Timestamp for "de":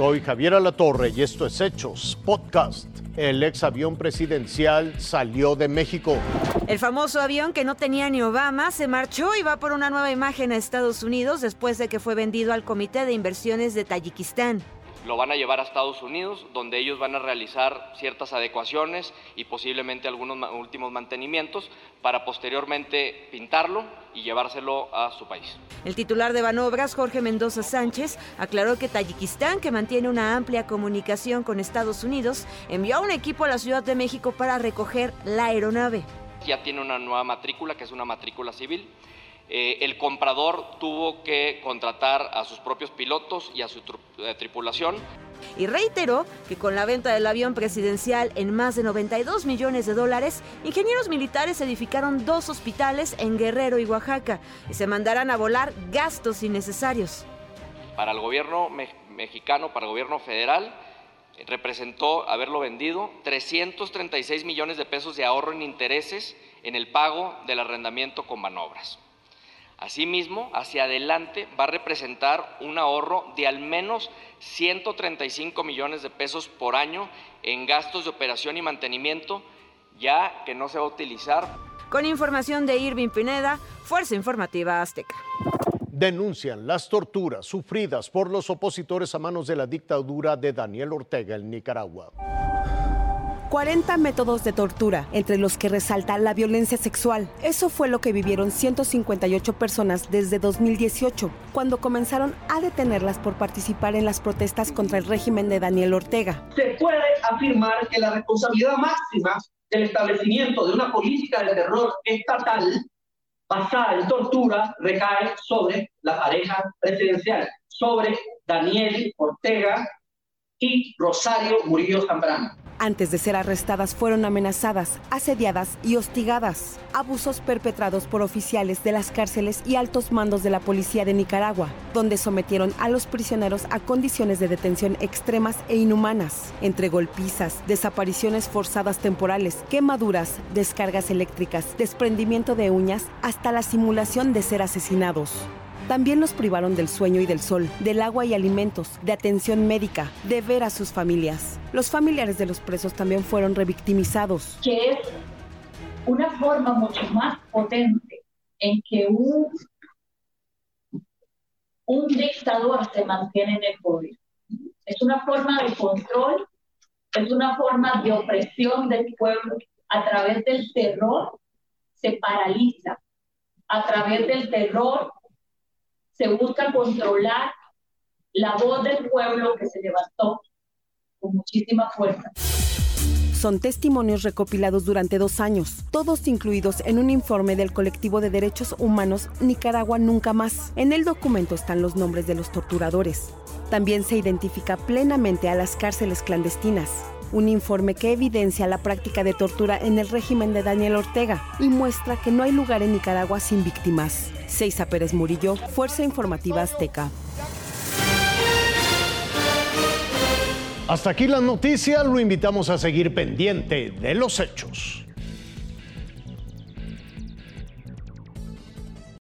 5.56-5.68, 11.76-11.88, 13.04-13.12, 13.74-13.84, 26.32-26.42, 33.82-33.94, 48.76-48.84, 49.86-49.94, 64.76-64.84, 65.16-65.24, 73.34-73.46, 76.02-76.10, 78.04-78.10, 82.66-82.76, 89.46-89.56, 90.36-90.52, 94.44-94.52, 105.48-105.58, 110.68-110.74, 111.42-111.54, 123.10-123.18, 128.82-128.92, 130.42-130.48, 131.04-131.12, 134.40-134.48, 142.54-142.70, 144.32-144.40, 149.02-149.10, 150.22-150.40, 152.38-152.46, 165.64-165.74, 168.04-168.12, 188.20-188.28, 192.26-192.34, 199.24-199.34, 200.52-200.62, 213.92-214.14